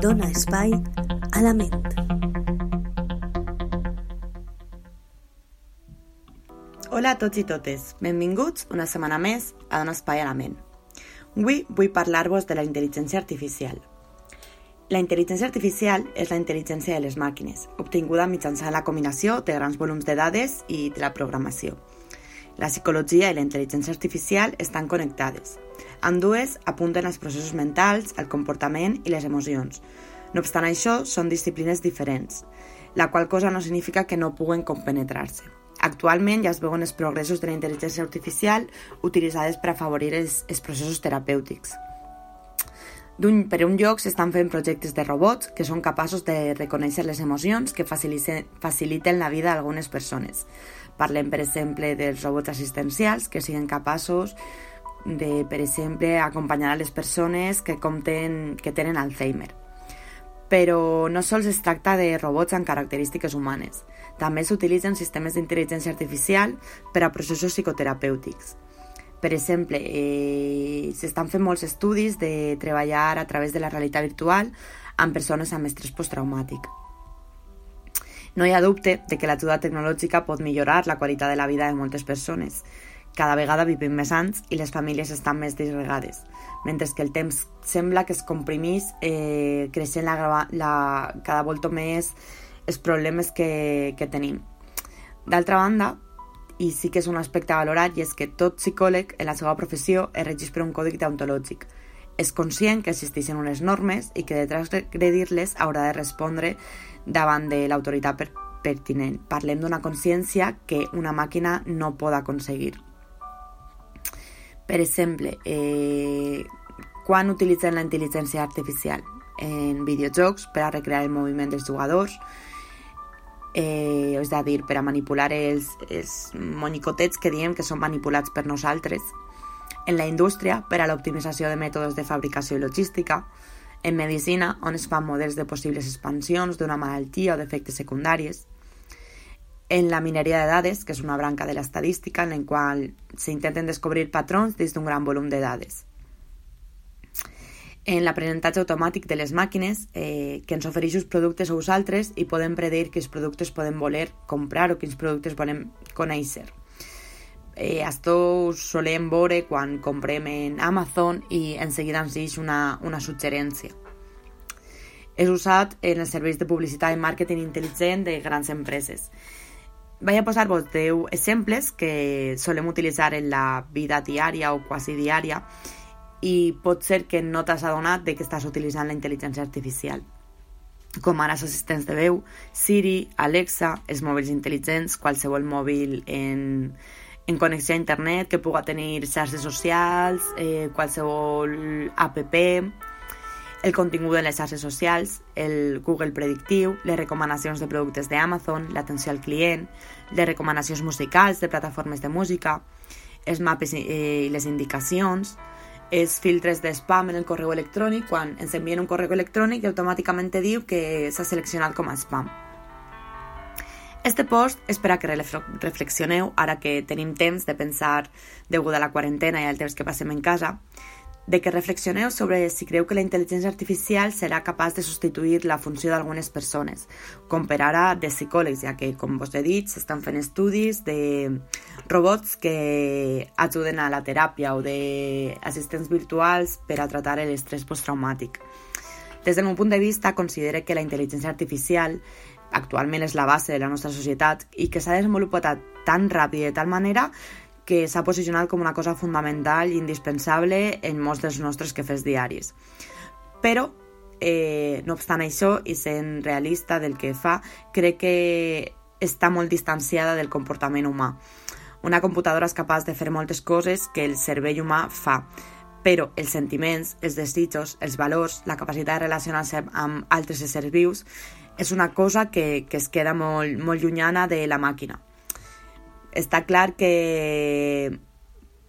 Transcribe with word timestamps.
dona 0.00 0.28
espai 0.28 0.72
a 1.32 1.40
la 1.40 1.54
ment. 1.54 1.72
Hola 6.90 7.14
a 7.14 7.18
tots 7.18 7.40
i 7.40 7.44
totes, 7.48 7.94
benvinguts 8.04 8.68
una 8.72 8.84
setmana 8.86 9.16
més 9.18 9.54
a 9.70 9.80
Dona 9.80 9.94
Espai 9.96 10.20
a 10.20 10.28
la 10.28 10.34
Ment. 10.36 10.56
Avui 11.36 11.62
vull 11.68 11.90
parlar-vos 11.96 12.46
de 12.48 12.58
la 12.58 12.64
intel·ligència 12.66 13.20
artificial. 13.20 13.80
La 14.92 15.00
intel·ligència 15.00 15.48
artificial 15.48 16.04
és 16.14 16.30
la 16.30 16.38
intel·ligència 16.40 16.94
de 16.94 17.04
les 17.06 17.16
màquines, 17.16 17.66
obtinguda 17.80 18.28
mitjançant 18.28 18.72
la 18.76 18.84
combinació 18.84 19.40
de 19.40 19.56
grans 19.56 19.80
volums 19.80 20.04
de 20.04 20.14
dades 20.14 20.60
i 20.68 20.90
de 20.90 21.00
la 21.00 21.14
programació. 21.16 21.76
La 22.56 22.70
psicologia 22.72 23.28
i 23.30 23.36
la 23.36 23.42
intel·ligència 23.44 23.92
artificial 23.92 24.54
estan 24.62 24.88
connectades. 24.88 25.58
Ambdues 26.00 26.56
apunten 26.64 27.04
als 27.04 27.18
processos 27.20 27.52
mentals, 27.52 28.14
al 28.16 28.30
comportament 28.32 29.00
i 29.04 29.12
les 29.12 29.26
emocions. 29.28 29.82
No 30.32 30.40
obstant 30.40 30.64
això, 30.68 31.02
són 31.04 31.28
disciplines 31.28 31.82
diferents, 31.84 32.44
la 32.96 33.10
qual 33.12 33.28
cosa 33.28 33.50
no 33.52 33.60
significa 33.60 34.06
que 34.08 34.16
no 34.16 34.34
puguen 34.34 34.64
compenetrar-se. 34.64 35.44
Actualment 35.84 36.42
ja 36.46 36.54
es 36.54 36.62
veuen 36.64 36.80
els 36.80 36.94
progressos 36.96 37.42
de 37.42 37.50
la 37.50 37.56
intel·ligència 37.56 38.04
artificial 38.04 38.64
utilitzades 39.04 39.60
per 39.60 39.74
afavorir 39.74 40.14
els, 40.16 40.44
els 40.48 40.64
processos 40.64 41.02
terapèutics. 41.04 41.76
Per 43.16 43.64
un 43.64 43.78
lloc 43.80 44.02
s'estan 44.02 44.28
fent 44.28 44.50
projectes 44.52 44.92
de 44.92 45.02
robots 45.06 45.48
que 45.56 45.64
són 45.64 45.80
capaços 45.80 46.20
de 46.26 46.52
reconèixer 46.52 47.00
les 47.06 47.22
emocions 47.24 47.72
que 47.72 47.86
faciliten, 47.88 49.18
la 49.18 49.30
vida 49.32 49.54
d'algunes 49.54 49.88
persones. 49.88 50.42
Parlem, 51.00 51.30
per 51.32 51.40
exemple, 51.40 51.94
dels 51.96 52.20
robots 52.20 52.52
assistencials 52.52 53.30
que 53.32 53.40
siguin 53.40 53.64
capaços 53.70 54.34
de, 55.06 55.46
per 55.48 55.62
exemple, 55.64 56.18
acompanyar 56.20 56.74
a 56.74 56.76
les 56.76 56.92
persones 56.92 57.62
que, 57.64 57.78
compten, 57.80 58.58
que 58.60 58.74
tenen 58.76 59.00
Alzheimer. 59.00 59.48
Però 60.52 61.08
no 61.08 61.24
sols 61.24 61.48
es 61.48 61.62
tracta 61.64 61.96
de 61.96 62.18
robots 62.20 62.52
amb 62.52 62.68
característiques 62.68 63.32
humanes. 63.32 63.80
També 64.20 64.44
s'utilitzen 64.44 64.92
sistemes 64.92 65.40
d'intel·ligència 65.40 65.96
artificial 65.96 66.52
per 66.92 67.06
a 67.08 67.12
processos 67.16 67.56
psicoterapèutics. 67.56 68.58
Per 69.20 69.32
exemple, 69.32 69.80
eh, 69.80 70.75
s'estan 70.96 71.28
fent 71.28 71.44
molts 71.44 71.66
estudis 71.66 72.16
de 72.18 72.56
treballar 72.60 73.18
a 73.20 73.26
través 73.28 73.52
de 73.52 73.60
la 73.60 73.70
realitat 73.70 74.08
virtual 74.08 74.50
amb 74.96 75.12
persones 75.12 75.52
amb 75.52 75.68
estrès 75.68 75.92
posttraumàtic. 75.92 76.66
No 78.36 78.44
hi 78.44 78.52
ha 78.52 78.60
dubte 78.60 78.98
de 79.08 79.16
que 79.16 79.28
l'ajuda 79.28 79.60
tecnològica 79.60 80.26
pot 80.26 80.42
millorar 80.44 80.82
la 80.86 80.98
qualitat 81.00 81.32
de 81.32 81.38
la 81.40 81.46
vida 81.48 81.68
de 81.68 81.76
moltes 81.76 82.04
persones. 82.04 82.64
Cada 83.16 83.36
vegada 83.38 83.64
vivim 83.64 83.94
més 83.96 84.12
anys 84.12 84.42
i 84.52 84.58
les 84.60 84.72
famílies 84.74 85.10
estan 85.14 85.38
més 85.40 85.56
disgregades, 85.56 86.18
mentre 86.66 86.88
que 86.92 87.00
el 87.00 87.14
temps 87.14 87.46
sembla 87.64 88.04
que 88.04 88.12
es 88.12 88.20
comprimís 88.28 88.90
eh, 89.00 89.70
creixent 89.72 90.04
la, 90.04 90.44
la, 90.52 90.72
cada 91.24 91.40
volta 91.48 91.72
més 91.72 92.12
els 92.66 92.76
problemes 92.76 93.32
que, 93.32 93.94
que 93.96 94.10
tenim. 94.12 94.42
D'altra 95.24 95.56
banda, 95.62 95.94
i 96.58 96.70
sí 96.72 96.90
que 96.90 97.00
és 97.02 97.08
un 97.10 97.18
aspecte 97.20 97.52
a 97.52 97.60
valorar, 97.60 97.90
i 97.96 98.02
és 98.04 98.14
que 98.16 98.28
tot 98.28 98.56
psicòleg 98.60 99.14
en 99.18 99.28
la 99.28 99.36
seva 99.36 99.56
professió 99.56 100.08
es 100.14 100.50
per 100.50 100.62
un 100.62 100.72
còdic 100.72 100.98
deontològic. 101.00 101.66
És 102.16 102.32
conscient 102.32 102.82
que 102.82 102.90
existeixen 102.90 103.36
unes 103.36 103.60
normes 103.60 104.10
i 104.14 104.24
que 104.24 104.34
de 104.34 104.46
transgredir-les 104.48 105.54
haurà 105.60 105.88
de 105.88 105.92
respondre 105.92 106.56
davant 107.04 107.48
de 107.48 107.66
l'autoritat 107.68 108.16
per 108.16 108.30
pertinent. 108.64 109.18
Parlem 109.28 109.60
d'una 109.60 109.82
consciència 109.84 110.54
que 110.66 110.86
una 110.92 111.12
màquina 111.12 111.60
no 111.66 111.92
pot 112.00 112.16
aconseguir. 112.16 112.74
Per 114.66 114.80
exemple, 114.80 115.36
eh, 115.44 116.44
quan 117.06 117.30
utilitzen 117.30 117.76
la 117.76 117.84
intel·ligència 117.86 118.42
artificial? 118.42 119.04
En 119.38 119.84
videojocs 119.84 120.48
per 120.54 120.64
a 120.64 120.72
recrear 120.72 121.04
el 121.04 121.12
moviment 121.12 121.52
dels 121.52 121.66
jugadors, 121.68 122.16
eh, 123.56 124.20
és 124.20 124.32
a 124.32 124.42
dir, 124.44 124.60
per 124.68 124.76
a 124.76 124.84
manipular 124.84 125.30
els, 125.32 125.72
els 125.88 126.12
monicotets 126.36 127.16
que 127.16 127.32
diem 127.32 127.56
que 127.56 127.64
són 127.64 127.80
manipulats 127.80 128.30
per 128.30 128.44
nosaltres, 128.46 129.00
en 129.86 129.96
la 129.96 130.06
indústria 130.06 130.60
per 130.68 130.82
a 130.82 130.88
l'optimització 130.90 131.48
de 131.48 131.56
mètodes 131.56 131.96
de 131.96 132.04
fabricació 132.04 132.58
i 132.58 132.60
logística, 132.60 133.24
en 133.82 133.96
medicina, 133.96 134.58
on 134.62 134.76
es 134.76 134.86
fan 134.90 135.06
models 135.06 135.36
de 135.38 135.46
possibles 135.48 135.88
expansions 135.88 136.60
d'una 136.60 136.76
malaltia 136.76 137.34
o 137.34 137.40
d'efectes 137.40 137.80
secundaris, 137.80 138.44
en 139.68 139.90
la 139.90 140.00
mineria 140.00 140.40
de 140.42 140.52
dades, 140.52 140.84
que 140.84 140.92
és 140.92 141.02
una 141.02 141.16
branca 141.16 141.46
de 141.46 141.54
l'estadística 141.56 142.22
en 142.22 142.34
la 142.34 142.40
qual 142.46 142.84
s'intenten 143.16 143.66
descobrir 143.66 144.10
patrons 144.12 144.56
dins 144.58 144.74
d'un 144.74 144.84
gran 144.86 145.04
volum 145.04 145.30
de 145.30 145.40
dades. 145.40 145.84
En 147.86 148.02
l'aprenentatge 148.02 148.58
automàtic 148.64 149.04
de 149.06 149.14
les 149.14 149.30
màquines, 149.30 149.84
eh, 149.94 150.42
que 150.42 150.56
ens 150.56 150.66
ofereix 150.66 150.96
uns 150.98 151.04
productes 151.06 151.52
o 151.52 151.56
uns 151.60 151.68
altres 151.70 152.10
i 152.18 152.24
podem 152.26 152.56
predir 152.58 152.88
quins 152.90 153.06
productes 153.06 153.52
podem 153.54 153.78
voler 153.78 154.08
comprar 154.26 154.72
o 154.72 154.78
quins 154.80 154.96
productes 154.98 155.36
volem 155.38 155.68
conèixer. 155.94 156.48
Eh, 157.54 157.84
això 157.86 158.16
ho 158.16 158.50
solem 158.52 159.06
veure 159.08 159.44
quan 159.46 159.78
comprem 159.78 160.26
en 160.26 160.58
Amazon 160.60 161.22
i 161.30 161.54
en 161.62 161.70
seguida 161.70 162.02
ens 162.02 162.18
deixa 162.18 162.42
una, 162.42 162.80
una 162.82 162.98
suggerència. 162.98 163.70
És 165.16 165.30
usat 165.30 165.78
en 165.80 166.02
els 166.02 166.10
serveis 166.10 166.42
de 166.42 166.50
publicitat 166.50 166.92
i 166.92 167.00
màrqueting 167.00 167.38
intel·ligent 167.38 168.02
de 168.04 168.18
grans 168.20 168.50
empreses. 168.50 169.12
Vaig 170.02 170.18
a 170.18 170.26
posar-vos 170.26 170.66
10 170.74 171.06
exemples 171.14 171.70
que 171.70 172.34
solem 172.36 172.66
utilitzar 172.66 173.14
en 173.14 173.30
la 173.30 173.64
vida 173.72 174.02
diària 174.02 174.52
o 174.52 174.64
quasi 174.66 174.98
diària 174.98 175.44
i 176.22 176.56
pot 176.62 176.84
ser 176.84 177.04
que 177.10 177.22
no 177.22 177.44
t'has 177.44 177.64
adonat 177.64 178.04
de 178.04 178.14
que 178.16 178.24
estàs 178.24 178.46
utilitzant 178.48 178.88
la 178.88 178.96
intel·ligència 178.96 179.44
artificial. 179.44 180.02
Com 181.04 181.20
ara 181.20 181.34
els 181.36 181.44
assistents 181.44 181.84
de 181.84 181.94
veu, 181.96 182.22
Siri, 182.56 183.08
Alexa, 183.20 183.74
els 183.86 184.00
mòbils 184.02 184.32
intel·ligents, 184.32 184.96
qualsevol 184.96 185.44
mòbil 185.44 186.00
en, 186.06 186.72
en 187.26 187.38
connexió 187.38 187.74
a 187.74 187.82
internet 187.82 188.30
que 188.32 188.40
puga 188.40 188.64
tenir 188.64 189.04
xarxes 189.04 189.44
socials, 189.44 190.24
eh, 190.38 190.70
qualsevol 190.72 191.90
app, 191.96 192.18
el 193.66 193.72
contingut 193.74 194.14
de 194.14 194.22
les 194.22 194.36
xarxes 194.36 194.60
socials, 194.60 195.20
el 195.34 195.80
Google 195.82 196.12
predictiu, 196.14 196.76
les 196.84 196.96
recomanacions 196.96 197.58
de 197.58 197.66
productes 197.66 198.08
d'Amazon, 198.08 198.68
l'atenció 198.72 199.10
al 199.10 199.20
client, 199.20 199.66
les 200.12 200.28
recomanacions 200.28 200.84
musicals 200.86 201.40
de 201.40 201.48
plataformes 201.48 202.00
de 202.00 202.08
música, 202.08 202.60
els 203.26 203.40
mapes 203.40 203.74
eh, 203.74 204.28
i 204.28 204.30
les 204.30 204.46
indicacions, 204.46 205.34
els 205.90 206.18
filtres 206.20 206.62
de 206.62 206.72
spam 206.74 207.10
en 207.10 207.20
el 207.20 207.24
correu 207.24 207.52
electrònic 207.54 208.08
quan 208.10 208.34
ens 208.42 208.54
envien 208.58 208.80
un 208.82 208.88
correu 208.90 209.12
electrònic 209.14 209.62
i 209.62 209.70
automàticament 209.70 210.32
diu 210.42 210.66
que 210.66 211.12
s'ha 211.12 211.24
seleccionat 211.24 211.76
com 211.76 211.88
a 211.88 211.96
spam. 211.96 212.28
Este 214.06 214.22
post 214.22 214.60
és 214.70 214.78
per 214.78 214.92
a 214.92 214.98
que 215.02 215.08
reflexioneu, 215.10 216.32
ara 216.36 216.60
que 216.62 216.82
tenim 216.86 217.14
temps 217.18 217.46
de 217.46 217.54
pensar 217.58 218.08
degut 218.48 218.74
a 218.74 218.78
la 218.78 218.92
quarantena 218.94 219.42
i 219.42 219.46
al 219.46 219.58
temps 219.58 219.74
que 219.74 219.84
passem 219.84 220.10
en 220.14 220.20
casa, 220.22 220.60
de 221.26 221.40
que 221.40 221.50
reflexioneu 221.50 222.10
sobre 222.10 222.48
si 222.50 222.66
creu 222.66 222.86
que 222.86 222.94
la 222.94 223.02
intel·ligència 223.02 223.50
artificial 223.50 224.12
serà 224.14 224.42
capaç 224.46 224.76
de 224.76 224.84
substituir 224.86 225.44
la 225.44 225.58
funció 225.58 225.90
d'algunes 225.90 226.30
persones, 226.30 226.86
com 227.28 227.48
per 227.50 227.58
ara 227.66 227.96
de 227.98 228.10
psicòlegs, 228.12 228.62
ja 228.62 228.76
que, 228.78 228.92
com 228.94 229.18
vos 229.18 229.34
he 229.34 229.42
dit, 229.42 229.66
s'estan 229.66 230.04
fent 230.04 230.20
estudis 230.20 230.84
de 230.86 231.40
robots 231.90 232.36
que 232.38 233.26
ajuden 233.36 233.82
a 233.82 233.90
la 233.90 234.04
teràpia 234.06 234.54
o 234.54 234.62
d'assistents 234.62 235.90
virtuals 235.90 236.60
per 236.68 236.78
a 236.80 236.88
tratar 236.88 237.18
l'estrès 237.24 237.66
posttraumàtic. 237.66 238.38
Des 239.26 239.34
del 239.34 239.44
meu 239.48 239.56
punt 239.58 239.72
de 239.74 239.82
vista, 239.82 240.14
considero 240.14 240.62
que 240.62 240.74
la 240.78 240.84
intel·ligència 240.86 241.32
artificial 241.32 241.98
actualment 242.54 243.02
és 243.02 243.16
la 243.18 243.26
base 243.26 243.52
de 243.52 243.58
la 243.58 243.68
nostra 243.68 243.90
societat 243.90 244.46
i 244.54 244.68
que 244.70 244.78
s'ha 244.80 244.94
desenvolupat 244.94 245.58
tan 245.86 246.06
ràpid 246.10 246.44
i 246.44 246.46
de 246.46 246.54
tal 246.54 246.70
manera 246.70 247.10
que 247.66 247.84
s'ha 247.90 248.04
posicionat 248.06 248.48
com 248.48 248.62
una 248.62 248.72
cosa 248.72 248.94
fundamental 248.94 249.72
i 249.72 249.80
indispensable 249.80 250.78
en 250.86 251.02
molts 251.02 251.24
dels 251.24 251.40
nostres 251.42 251.74
quefers 251.74 252.06
diaris. 252.06 252.54
Però, 253.42 253.66
eh, 254.20 254.82
no 254.86 254.94
obstant 254.94 255.20
això, 255.20 255.60
i 255.64 255.74
sent 255.74 256.22
realista 256.24 256.78
del 256.80 256.96
que 256.96 257.12
fa, 257.12 257.40
crec 257.74 257.98
que 257.98 258.14
està 259.02 259.28
molt 259.30 259.50
distanciada 259.50 260.14
del 260.14 260.30
comportament 260.30 260.86
humà. 260.86 261.16
Una 261.82 262.00
computadora 262.00 262.46
és 262.46 262.54
capaç 262.54 262.86
de 262.86 262.94
fer 262.94 263.10
moltes 263.10 263.42
coses 263.42 263.90
que 263.92 264.06
el 264.06 264.16
cervell 264.16 264.62
humà 264.62 264.86
fa, 264.88 265.24
però 265.84 266.10
els 266.16 266.30
sentiments, 266.30 266.96
els 267.02 267.18
desitjos, 267.18 267.76
els 267.80 267.98
valors, 267.98 268.42
la 268.46 268.56
capacitat 268.56 268.96
de 268.96 269.06
relacionar-se 269.06 269.64
amb 269.72 270.06
altres 270.08 270.42
éssers 270.42 270.72
vius 270.72 271.04
és 271.58 271.70
una 271.72 271.92
cosa 271.94 272.30
que, 272.30 272.66
que 272.68 272.78
es 272.78 272.88
queda 272.88 273.14
molt, 273.14 273.58
molt 273.58 273.82
llunyana 273.82 274.26
de 274.26 274.46
la 274.46 274.58
màquina 274.58 275.05
està 276.16 276.42
clar 276.48 276.72
que 276.80 277.98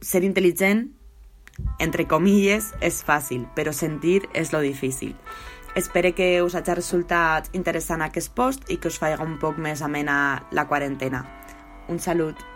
ser 0.02 0.24
intel·ligent, 0.28 0.88
entre 1.82 2.06
comilles, 2.06 2.74
és 2.86 3.00
fàcil, 3.06 3.48
però 3.58 3.74
sentir 3.74 4.22
és 4.38 4.54
lo 4.54 4.62
difícil. 4.62 5.16
Espero 5.78 6.14
que 6.18 6.42
us 6.42 6.56
hagi 6.58 6.74
resultat 6.74 7.50
interessant 7.58 8.02
aquest 8.06 8.34
post 8.38 8.70
i 8.74 8.80
que 8.82 8.90
us 8.90 9.00
faci 9.02 9.20
un 9.22 9.38
poc 9.42 9.60
més 9.62 9.86
amena 9.86 10.20
la 10.52 10.68
quarantena. 10.70 11.26
Un 11.88 12.00
salut! 12.02 12.48